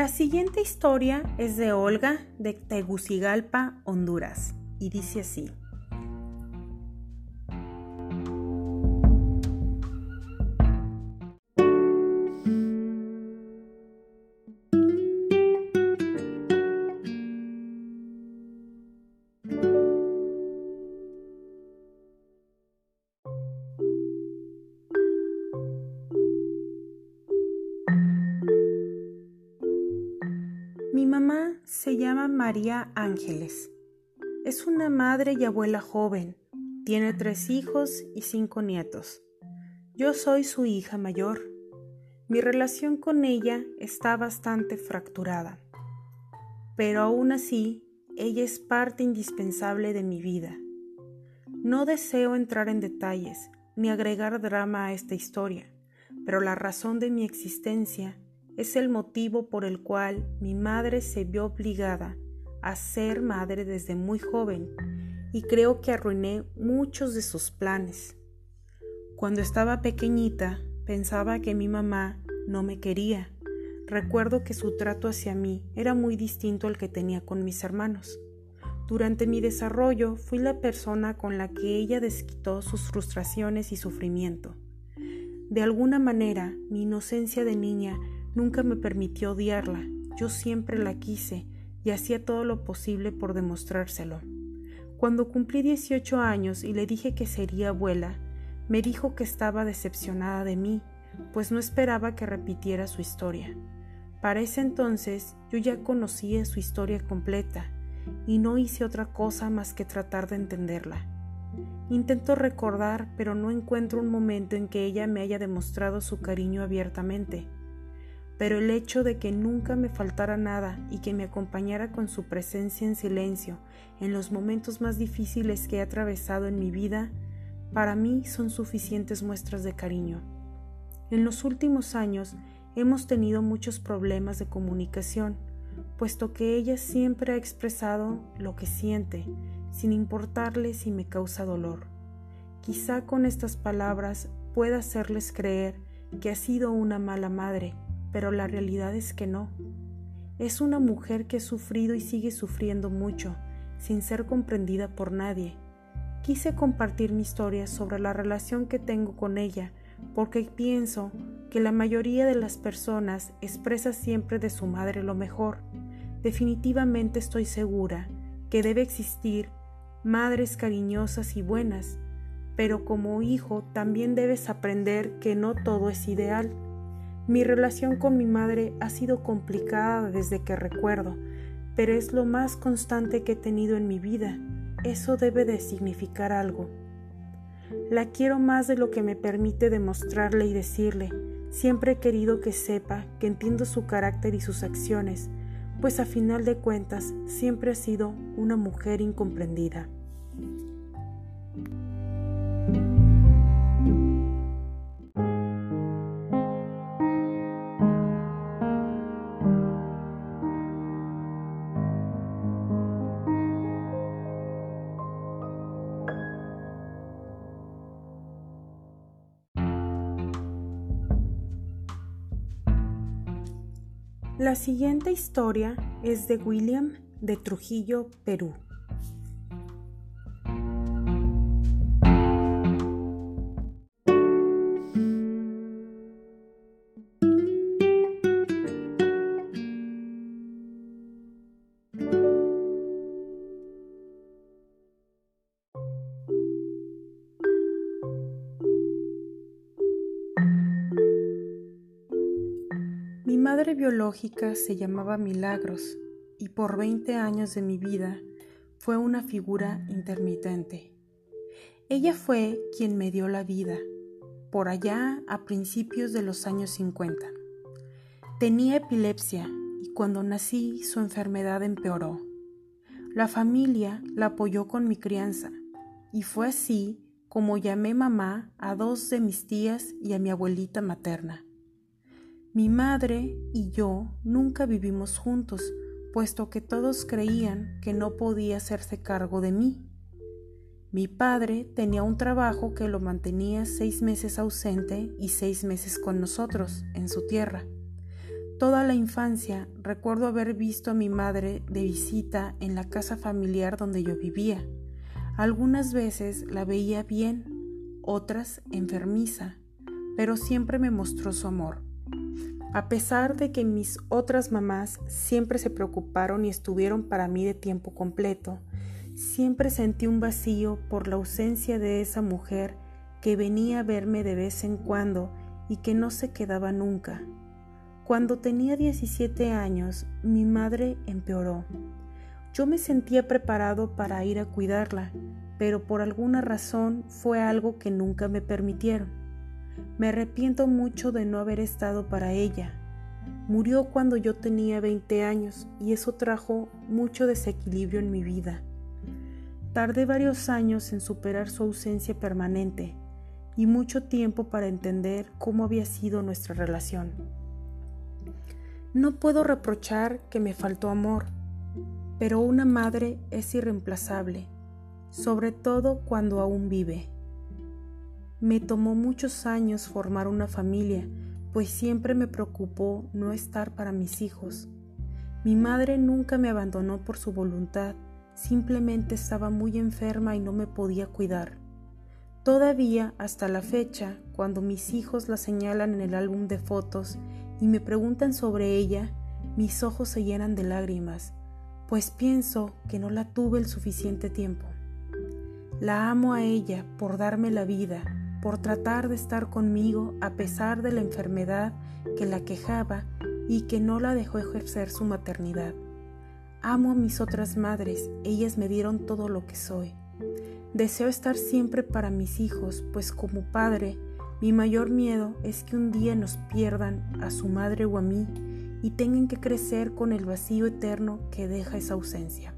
[0.02, 5.52] La siguiente historia es de Olga de Tegucigalpa, Honduras, y dice así.
[32.52, 33.72] María Ángeles.
[34.44, 36.36] Es una madre y abuela joven.
[36.84, 39.24] Tiene tres hijos y cinco nietos.
[39.96, 41.40] Yo soy su hija mayor.
[42.28, 45.62] Mi relación con ella está bastante fracturada.
[46.76, 47.86] Pero aún así,
[48.18, 50.58] ella es parte indispensable de mi vida.
[51.48, 55.72] No deseo entrar en detalles ni agregar drama a esta historia,
[56.26, 58.20] pero la razón de mi existencia
[58.58, 62.18] es el motivo por el cual mi madre se vio obligada
[62.62, 64.70] a ser madre desde muy joven
[65.34, 68.16] y creo que arruiné muchos de sus planes.
[69.16, 73.30] Cuando estaba pequeñita pensaba que mi mamá no me quería.
[73.88, 78.20] Recuerdo que su trato hacia mí era muy distinto al que tenía con mis hermanos.
[78.88, 84.56] Durante mi desarrollo fui la persona con la que ella desquitó sus frustraciones y sufrimiento.
[85.50, 87.98] De alguna manera, mi inocencia de niña
[88.34, 89.86] Nunca me permitió odiarla,
[90.18, 91.46] yo siempre la quise
[91.84, 94.22] y hacía todo lo posible por demostrárselo.
[94.98, 98.20] Cuando cumplí 18 años y le dije que sería abuela,
[98.68, 100.82] me dijo que estaba decepcionada de mí,
[101.34, 103.56] pues no esperaba que repitiera su historia.
[104.22, 107.72] Para ese entonces yo ya conocía su historia completa
[108.28, 111.08] y no hice otra cosa más que tratar de entenderla.
[111.90, 116.62] Intento recordar, pero no encuentro un momento en que ella me haya demostrado su cariño
[116.62, 117.48] abiertamente
[118.42, 122.24] pero el hecho de que nunca me faltara nada y que me acompañara con su
[122.24, 123.60] presencia en silencio
[124.00, 127.12] en los momentos más difíciles que he atravesado en mi vida,
[127.72, 130.24] para mí son suficientes muestras de cariño.
[131.12, 132.36] En los últimos años
[132.76, 135.38] hemos tenido muchos problemas de comunicación,
[136.00, 139.24] puesto que ella siempre ha expresado lo que siente,
[139.72, 141.86] sin importarle si me causa dolor.
[142.62, 145.76] Quizá con estas palabras pueda hacerles creer
[146.20, 147.76] que ha sido una mala madre,
[148.12, 149.50] pero la realidad es que no.
[150.40, 153.36] Es una mujer que ha sufrido y sigue sufriendo mucho,
[153.78, 155.56] sin ser comprendida por nadie.
[156.24, 159.72] Quise compartir mi historia sobre la relación que tengo con ella,
[160.14, 161.12] porque pienso
[161.50, 165.60] que la mayoría de las personas expresa siempre de su madre lo mejor.
[166.22, 168.10] Definitivamente estoy segura
[168.50, 169.50] que debe existir
[170.04, 172.00] madres cariñosas y buenas,
[172.56, 176.52] pero como hijo también debes aprender que no todo es ideal.
[177.28, 181.16] Mi relación con mi madre ha sido complicada desde que recuerdo,
[181.76, 184.40] pero es lo más constante que he tenido en mi vida.
[184.84, 186.70] Eso debe de significar algo.
[187.90, 191.10] La quiero más de lo que me permite demostrarle y decirle.
[191.52, 195.30] Siempre he querido que sepa que entiendo su carácter y sus acciones,
[195.80, 199.88] pues a final de cuentas siempre ha sido una mujer incomprendida.
[224.52, 228.54] La siguiente historia es de William de Trujillo, Perú.
[253.82, 255.98] Biológica se llamaba Milagros
[256.38, 258.22] y por 20 años de mi vida
[258.78, 260.94] fue una figura intermitente.
[261.90, 263.80] Ella fue quien me dio la vida,
[264.52, 267.26] por allá a principios de los años 50.
[268.40, 269.50] Tenía epilepsia
[269.82, 272.22] y cuando nací su enfermedad empeoró.
[273.16, 275.52] La familia la apoyó con mi crianza
[276.14, 280.84] y fue así como llamé mamá a dos de mis tías y a mi abuelita
[280.84, 281.44] materna.
[282.54, 285.62] Mi madre y yo nunca vivimos juntos,
[286.12, 289.88] puesto que todos creían que no podía hacerse cargo de mí.
[290.92, 296.20] Mi padre tenía un trabajo que lo mantenía seis meses ausente y seis meses con
[296.20, 297.64] nosotros, en su tierra.
[298.60, 303.78] Toda la infancia recuerdo haber visto a mi madre de visita en la casa familiar
[303.78, 304.62] donde yo vivía.
[305.38, 309.56] Algunas veces la veía bien, otras enfermiza,
[310.18, 311.90] pero siempre me mostró su amor.
[312.74, 317.54] A pesar de que mis otras mamás siempre se preocuparon y estuvieron para mí de
[317.54, 318.60] tiempo completo,
[319.16, 322.76] siempre sentí un vacío por la ausencia de esa mujer
[323.22, 325.32] que venía a verme de vez en cuando
[325.68, 327.22] y que no se quedaba nunca.
[328.06, 331.66] Cuando tenía 17 años, mi madre empeoró.
[332.54, 335.12] Yo me sentía preparado para ir a cuidarla,
[335.58, 339.21] pero por alguna razón fue algo que nunca me permitieron.
[339.98, 342.74] Me arrepiento mucho de no haber estado para ella.
[343.48, 348.62] Murió cuando yo tenía 20 años y eso trajo mucho desequilibrio en mi vida.
[349.74, 352.96] Tardé varios años en superar su ausencia permanente
[353.56, 357.12] y mucho tiempo para entender cómo había sido nuestra relación.
[358.94, 361.26] No puedo reprochar que me faltó amor,
[362.20, 364.48] pero una madre es irreemplazable,
[365.10, 367.08] sobre todo cuando aún vive.
[368.42, 371.08] Me tomó muchos años formar una familia,
[371.54, 374.68] pues siempre me preocupó no estar para mis hijos.
[375.46, 377.94] Mi madre nunca me abandonó por su voluntad,
[378.34, 381.60] simplemente estaba muy enferma y no me podía cuidar.
[382.42, 387.20] Todavía, hasta la fecha, cuando mis hijos la señalan en el álbum de fotos
[387.60, 389.12] y me preguntan sobre ella,
[389.56, 391.36] mis ojos se llenan de lágrimas,
[391.88, 394.66] pues pienso que no la tuve el suficiente tiempo.
[395.80, 398.04] La amo a ella por darme la vida,
[398.42, 401.74] por tratar de estar conmigo a pesar de la enfermedad
[402.18, 403.06] que la quejaba
[403.48, 405.74] y que no la dejó ejercer su maternidad.
[406.62, 409.94] Amo a mis otras madres, ellas me dieron todo lo que soy.
[410.74, 413.98] Deseo estar siempre para mis hijos, pues como padre,
[414.42, 418.28] mi mayor miedo es que un día nos pierdan a su madre o a mí
[418.82, 422.56] y tengan que crecer con el vacío eterno que deja esa ausencia.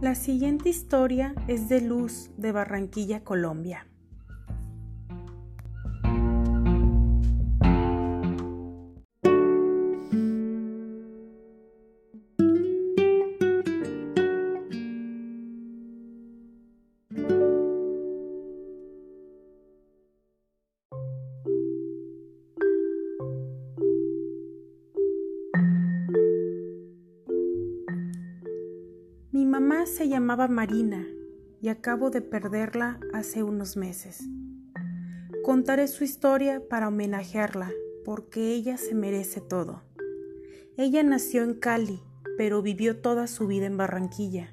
[0.00, 3.88] La siguiente historia es de Luz de Barranquilla, Colombia.
[30.28, 31.06] Llamaba Marina
[31.62, 34.28] y acabo de perderla hace unos meses.
[35.42, 37.72] Contaré su historia para homenajearla
[38.04, 39.84] porque ella se merece todo.
[40.76, 42.02] Ella nació en Cali,
[42.36, 44.52] pero vivió toda su vida en Barranquilla.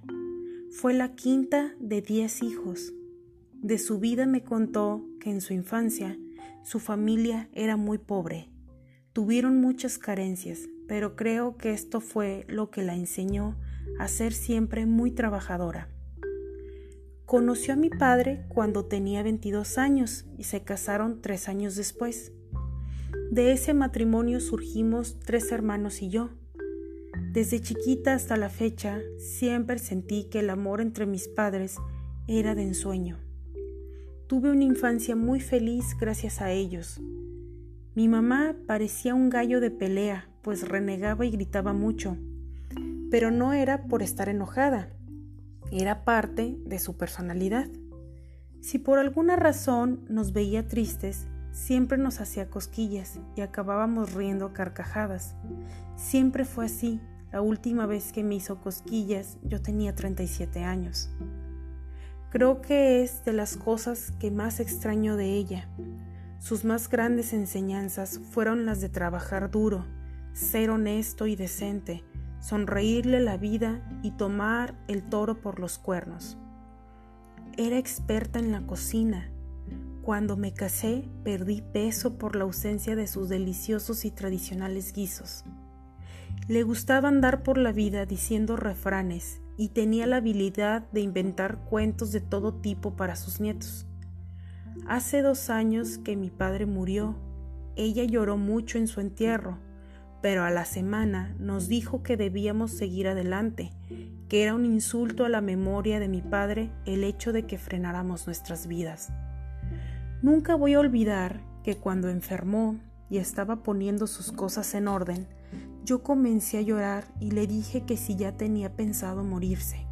[0.71, 2.93] Fue la quinta de diez hijos.
[3.51, 6.17] De su vida me contó que en su infancia
[6.63, 8.49] su familia era muy pobre.
[9.11, 13.57] Tuvieron muchas carencias, pero creo que esto fue lo que la enseñó
[13.99, 15.89] a ser siempre muy trabajadora.
[17.25, 22.31] Conoció a mi padre cuando tenía 22 años y se casaron tres años después.
[23.31, 26.29] De ese matrimonio surgimos tres hermanos y yo.
[27.31, 31.77] Desde chiquita hasta la fecha siempre sentí que el amor entre mis padres
[32.27, 33.17] era de ensueño.
[34.27, 37.01] Tuve una infancia muy feliz gracias a ellos.
[37.95, 42.17] Mi mamá parecía un gallo de pelea, pues renegaba y gritaba mucho
[43.11, 44.89] pero no era por estar enojada,
[45.71, 47.67] era parte de su personalidad.
[48.61, 55.35] Si por alguna razón nos veía tristes, siempre nos hacía cosquillas y acabábamos riendo carcajadas.
[55.95, 56.99] Siempre fue así.
[57.31, 61.09] La última vez que me hizo cosquillas yo tenía 37 años.
[62.29, 65.69] Creo que es de las cosas que más extraño de ella.
[66.39, 69.85] Sus más grandes enseñanzas fueron las de trabajar duro,
[70.33, 72.03] ser honesto y decente,
[72.45, 76.37] sonreírle la vida y tomar el toro por los cuernos.
[77.57, 79.31] Era experta en la cocina.
[80.03, 85.43] Cuando me casé perdí peso por la ausencia de sus deliciosos y tradicionales guisos.
[86.47, 92.11] Le gustaba andar por la vida diciendo refranes y tenía la habilidad de inventar cuentos
[92.11, 93.87] de todo tipo para sus nietos.
[94.87, 97.15] Hace dos años que mi padre murió.
[97.75, 99.64] Ella lloró mucho en su entierro
[100.25, 103.69] pero a la semana nos dijo que debíamos seguir adelante,
[104.27, 108.25] que era un insulto a la memoria de mi padre el hecho de que frenáramos
[108.25, 109.13] nuestras vidas.
[110.23, 115.27] Nunca voy a olvidar que cuando enfermó y estaba poniendo sus cosas en orden,
[115.83, 119.85] yo comencé a llorar y le dije que si ya tenía pensado morirse.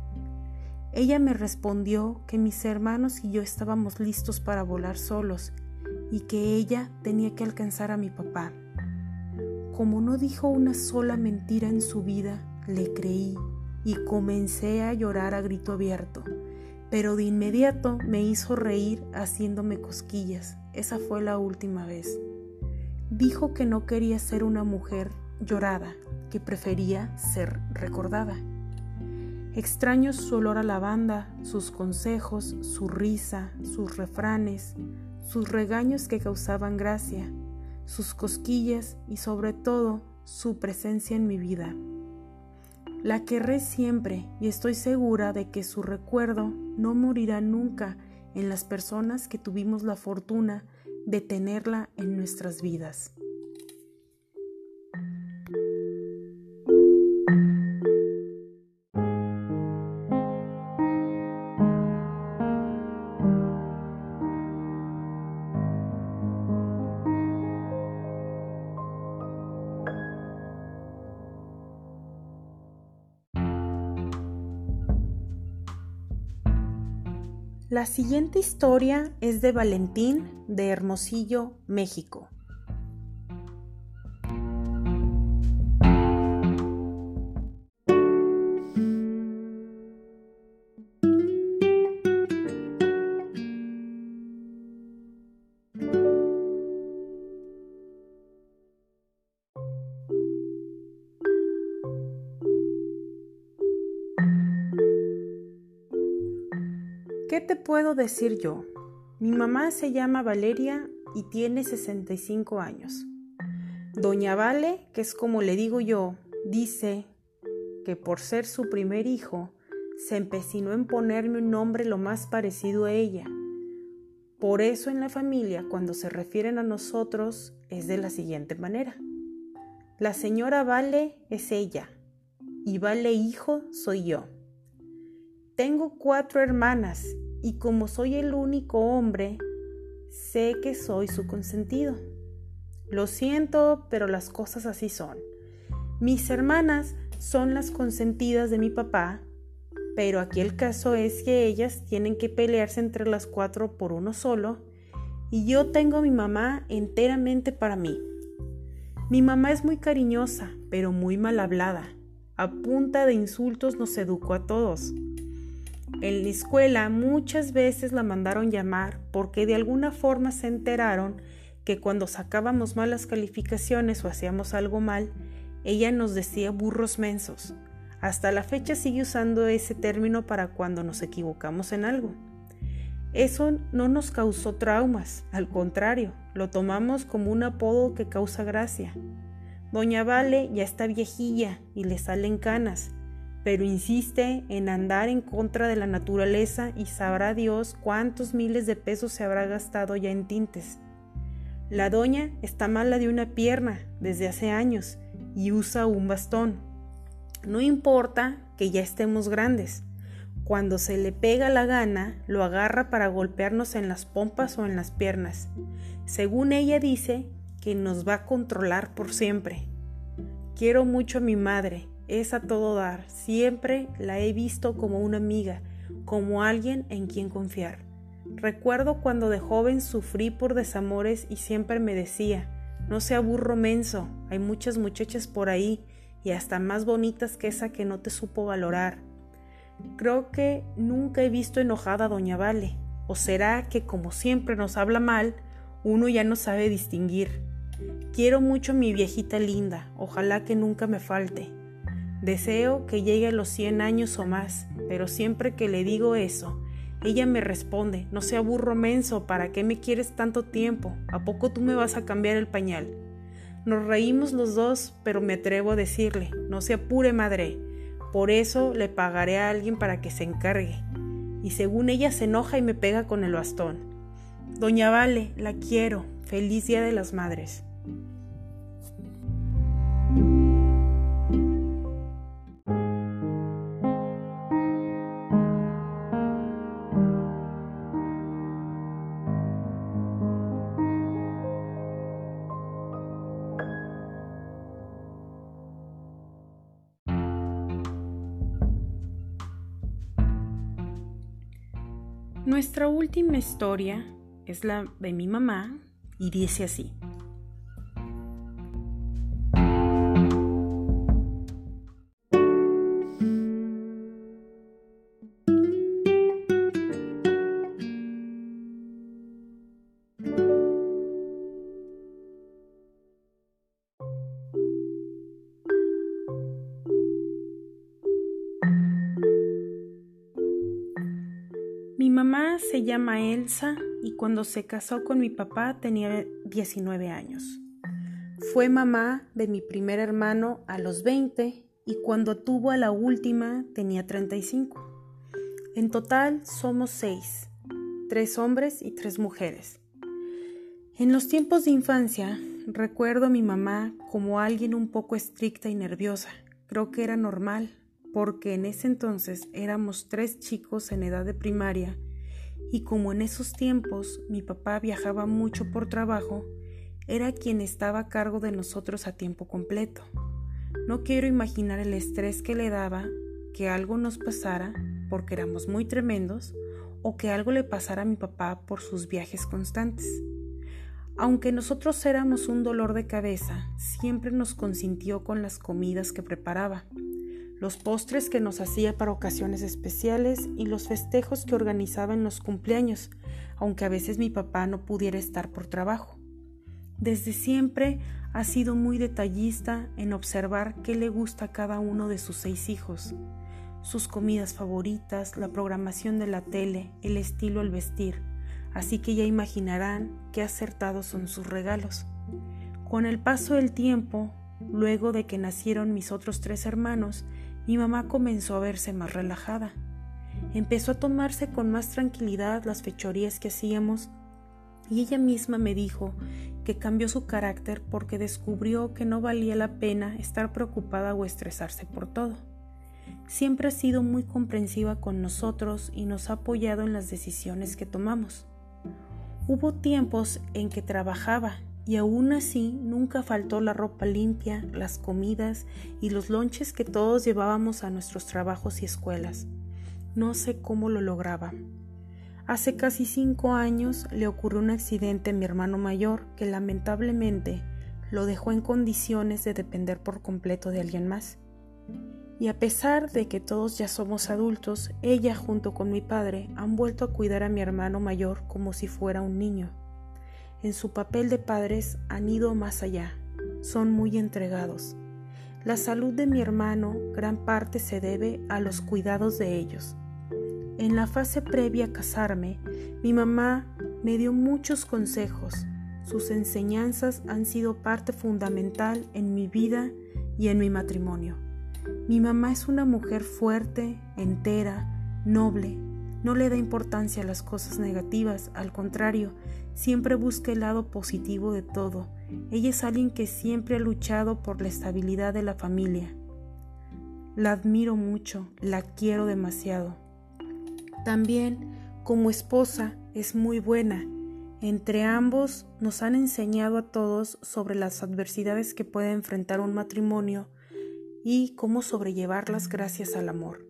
[0.94, 5.54] Ella me respondió que mis hermanos y yo estábamos listos para volar solos
[6.12, 8.52] y que ella tenía que alcanzar a mi papá.
[9.76, 13.36] Como no dijo una sola mentira en su vida, le creí
[13.84, 16.24] y comencé a llorar a grito abierto,
[16.92, 20.58] pero de inmediato me hizo reír haciéndome cosquillas.
[20.74, 22.20] Esa fue la última vez.
[23.10, 25.10] Dijo que no quería ser una mujer
[25.42, 25.96] llorada,
[26.30, 28.38] que prefería ser recordada.
[29.56, 34.76] Extraño su olor a lavanda, sus consejos, su risa, sus refranes,
[35.26, 37.32] sus regaños que causaban gracia,
[37.86, 41.76] sus cosquillas y sobre todo su presencia en mi vida.
[43.04, 47.98] La querré siempre y estoy segura de que su recuerdo no morirá nunca
[48.34, 50.66] en las personas que tuvimos la fortuna
[51.06, 53.14] de tenerla en nuestras vidas.
[77.84, 82.30] La siguiente historia es de Valentín de Hermosillo, México.
[107.34, 108.64] ¿Qué te puedo decir yo?
[109.20, 113.08] Mi mamá se llama Valeria y tiene 65 años.
[113.96, 116.16] Doña Vale, que es como le digo yo,
[116.46, 117.08] dice
[117.86, 119.52] que por ser su primer hijo,
[119.98, 123.26] se empecinó en ponerme un nombre lo más parecido a ella.
[124.38, 128.96] Por eso en la familia, cuando se refieren a nosotros, es de la siguiente manera.
[129.98, 131.90] La señora Vale es ella
[132.64, 134.28] y Vale hijo soy yo.
[135.56, 137.04] Tengo cuatro hermanas
[137.44, 139.38] y como soy el único hombre,
[140.10, 141.96] sé que soy su consentido.
[142.90, 145.18] Lo siento, pero las cosas así son.
[146.00, 149.22] Mis hermanas son las consentidas de mi papá,
[149.96, 154.14] pero aquí el caso es que ellas tienen que pelearse entre las cuatro por uno
[154.14, 154.60] solo,
[155.30, 158.00] y yo tengo a mi mamá enteramente para mí.
[159.10, 161.90] Mi mamá es muy cariñosa, pero muy mal hablada.
[162.38, 164.94] A punta de insultos nos educó a todos.
[166.04, 171.22] En la escuela muchas veces la mandaron llamar porque de alguna forma se enteraron
[171.64, 175.14] que cuando sacábamos malas calificaciones o hacíamos algo mal,
[175.64, 177.54] ella nos decía burros mensos.
[178.02, 182.14] Hasta la fecha sigue usando ese término para cuando nos equivocamos en algo.
[183.14, 188.94] Eso no nos causó traumas, al contrario, lo tomamos como un apodo que causa gracia.
[189.72, 192.92] Doña Vale ya está viejilla y le salen canas,
[193.44, 198.76] pero insiste en andar en contra de la naturaleza y sabrá Dios cuántos miles de
[198.76, 200.80] pesos se habrá gastado ya en tintes.
[201.70, 204.98] La doña está mala de una pierna desde hace años
[205.36, 206.60] y usa un bastón.
[207.46, 209.84] No importa que ya estemos grandes.
[210.46, 214.76] Cuando se le pega la gana, lo agarra para golpearnos en las pompas o en
[214.76, 215.50] las piernas.
[216.06, 217.28] Según ella dice
[217.62, 219.68] que nos va a controlar por siempre.
[220.56, 221.88] Quiero mucho a mi madre,
[222.20, 223.04] es a todo dar.
[223.08, 225.62] Siempre la he visto como una amiga,
[226.06, 227.80] como alguien en quien confiar.
[228.26, 232.50] Recuerdo cuando de joven sufrí por desamores y siempre me decía,
[232.90, 235.86] no sea burro menso, hay muchas muchachas por ahí
[236.24, 238.98] y hasta más bonitas que esa que no te supo valorar.
[239.98, 244.78] Creo que nunca he visto enojada a Doña Vale, o será que como siempre nos
[244.78, 245.36] habla mal,
[245.84, 247.42] uno ya no sabe distinguir.
[248.14, 251.63] Quiero mucho a mi viejita linda, ojalá que nunca me falte.
[252.24, 256.58] Deseo que llegue a los 100 años o más, pero siempre que le digo eso,
[257.04, 260.96] ella me responde, no sea burro menso, ¿para qué me quieres tanto tiempo?
[261.12, 262.88] ¿A poco tú me vas a cambiar el pañal?
[263.66, 267.58] Nos reímos los dos, pero me atrevo a decirle, no se apure madre,
[268.14, 270.82] por eso le pagaré a alguien para que se encargue.
[271.44, 273.80] Y según ella se enoja y me pega con el bastón.
[274.58, 276.06] Doña Vale, la quiero.
[276.24, 277.66] Feliz Día de las Madres.
[302.46, 304.06] Nuestra última historia
[304.46, 305.80] es la de mi mamá
[306.20, 306.92] y dice así.
[332.74, 337.44] Se llama Elsa y cuando se casó con mi papá tenía 19 años.
[338.52, 343.64] Fue mamá de mi primer hermano a los 20 y cuando tuvo a la última
[343.76, 344.82] tenía 35.
[345.76, 347.48] En total somos seis,
[348.10, 349.80] tres hombres y tres mujeres.
[350.98, 355.76] En los tiempos de infancia recuerdo a mi mamá como alguien un poco estricta y
[355.76, 356.30] nerviosa.
[356.66, 357.78] Creo que era normal
[358.14, 362.00] porque en ese entonces éramos tres chicos en edad de primaria
[362.74, 366.44] y como en esos tiempos mi papá viajaba mucho por trabajo,
[367.06, 370.02] era quien estaba a cargo de nosotros a tiempo completo.
[370.88, 373.06] No quiero imaginar el estrés que le daba
[373.54, 374.74] que algo nos pasara
[375.08, 376.56] porque éramos muy tremendos
[377.04, 380.24] o que algo le pasara a mi papá por sus viajes constantes.
[381.16, 386.86] Aunque nosotros éramos un dolor de cabeza, siempre nos consintió con las comidas que preparaba
[387.64, 392.42] los postres que nos hacía para ocasiones especiales y los festejos que organizaba en los
[392.42, 393.10] cumpleaños,
[393.56, 396.20] aunque a veces mi papá no pudiera estar por trabajo.
[396.98, 398.00] Desde siempre
[398.34, 402.68] ha sido muy detallista en observar qué le gusta a cada uno de sus seis
[402.68, 403.16] hijos,
[403.82, 408.22] sus comidas favoritas, la programación de la tele, el estilo al vestir,
[408.74, 412.06] así que ya imaginarán qué acertados son sus regalos.
[412.90, 414.34] Con el paso del tiempo,
[414.70, 417.24] luego de que nacieron mis otros tres hermanos,
[417.68, 419.72] mi mamá comenzó a verse más relajada.
[420.54, 424.10] Empezó a tomarse con más tranquilidad las fechorías que hacíamos
[424.90, 426.14] y ella misma me dijo
[426.66, 431.86] que cambió su carácter porque descubrió que no valía la pena estar preocupada o estresarse
[431.86, 432.36] por todo.
[433.28, 437.86] siempre ha sido muy comprensiva con nosotros y nos ha apoyado en las decisiones que
[437.86, 438.46] tomamos.
[439.48, 441.56] Hubo tiempos en que trabajaba
[441.86, 445.66] y aún así nunca faltó la ropa limpia, las comidas
[446.00, 449.48] y los lonches que todos llevábamos a nuestros trabajos y escuelas.
[450.16, 451.52] No sé cómo lo lograba.
[452.46, 457.64] Hace casi cinco años le ocurrió un accidente a mi hermano mayor que lamentablemente
[458.12, 461.38] lo dejó en condiciones de depender por completo de alguien más.
[462.40, 466.76] Y a pesar de que todos ya somos adultos, ella junto con mi padre han
[466.76, 469.72] vuelto a cuidar a mi hermano mayor como si fuera un niño.
[470.64, 473.12] En su papel de padres han ido más allá,
[473.62, 474.96] son muy entregados.
[475.66, 479.98] La salud de mi hermano gran parte se debe a los cuidados de ellos.
[480.78, 482.60] En la fase previa a casarme,
[483.04, 483.68] mi mamá
[484.04, 485.54] me dio muchos consejos.
[486.06, 489.92] Sus enseñanzas han sido parte fundamental en mi vida
[490.38, 491.36] y en mi matrimonio.
[492.08, 495.78] Mi mamá es una mujer fuerte, entera, noble.
[496.24, 499.34] No le da importancia a las cosas negativas, al contrario,
[499.74, 502.08] siempre busca el lado positivo de todo.
[502.52, 506.16] Ella es alguien que siempre ha luchado por la estabilidad de la familia.
[507.36, 509.96] La admiro mucho, la quiero demasiado.
[511.06, 514.06] También, como esposa, es muy buena.
[514.62, 520.48] Entre ambos nos han enseñado a todos sobre las adversidades que puede enfrentar un matrimonio
[521.24, 523.63] y cómo sobrellevarlas gracias al amor.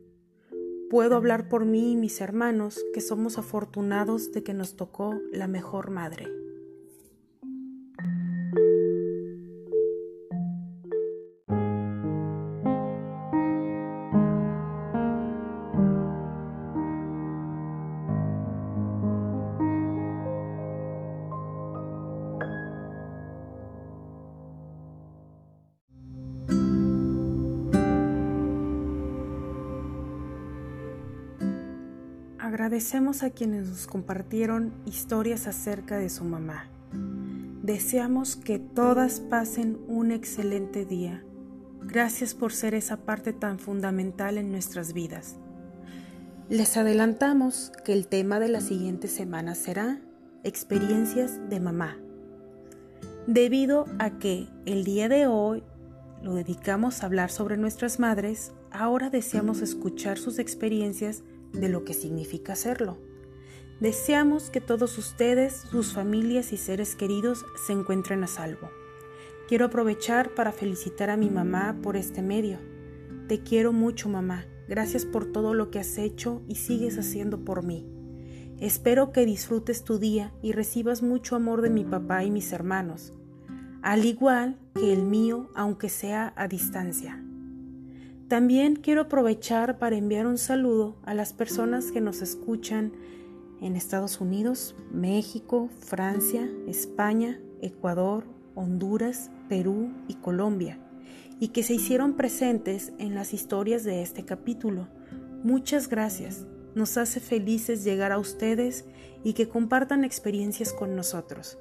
[0.93, 5.47] Puedo hablar por mí y mis hermanos que somos afortunados de que nos tocó la
[5.47, 6.42] mejor madre.
[32.84, 36.67] Agradecemos a quienes nos compartieron historias acerca de su mamá.
[37.61, 41.23] Deseamos que todas pasen un excelente día.
[41.81, 45.38] Gracias por ser esa parte tan fundamental en nuestras vidas.
[46.49, 50.01] Les adelantamos que el tema de la siguiente semana será
[50.43, 51.97] experiencias de mamá.
[53.27, 55.63] Debido a que el día de hoy
[56.21, 61.23] lo dedicamos a hablar sobre nuestras madres, ahora deseamos escuchar sus experiencias
[61.54, 62.97] de lo que significa hacerlo.
[63.80, 68.70] Deseamos que todos ustedes, sus familias y seres queridos se encuentren a salvo.
[69.47, 72.60] Quiero aprovechar para felicitar a mi mamá por este medio.
[73.28, 74.45] Te quiero mucho, mamá.
[74.68, 77.86] Gracias por todo lo que has hecho y sigues haciendo por mí.
[78.60, 83.14] Espero que disfrutes tu día y recibas mucho amor de mi papá y mis hermanos,
[83.82, 87.22] al igual que el mío, aunque sea a distancia.
[88.34, 92.91] También quiero aprovechar para enviar un saludo a las personas que nos escuchan
[93.61, 98.23] en Estados Unidos, México, Francia, España, Ecuador,
[98.55, 100.79] Honduras, Perú y Colombia,
[101.39, 104.88] y que se hicieron presentes en las historias de este capítulo.
[105.43, 106.47] Muchas gracias.
[106.73, 108.86] Nos hace felices llegar a ustedes
[109.23, 111.59] y que compartan experiencias con nosotros.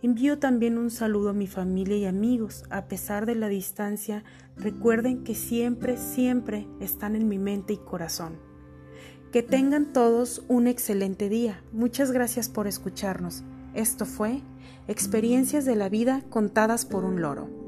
[0.00, 2.64] Envío también un saludo a mi familia y amigos.
[2.70, 4.22] A pesar de la distancia,
[4.56, 8.36] recuerden que siempre, siempre están en mi mente y corazón.
[9.32, 11.62] Que tengan todos un excelente día.
[11.72, 13.42] Muchas gracias por escucharnos.
[13.74, 14.42] Esto fue
[14.88, 17.67] Experiencias de la vida contadas por un loro.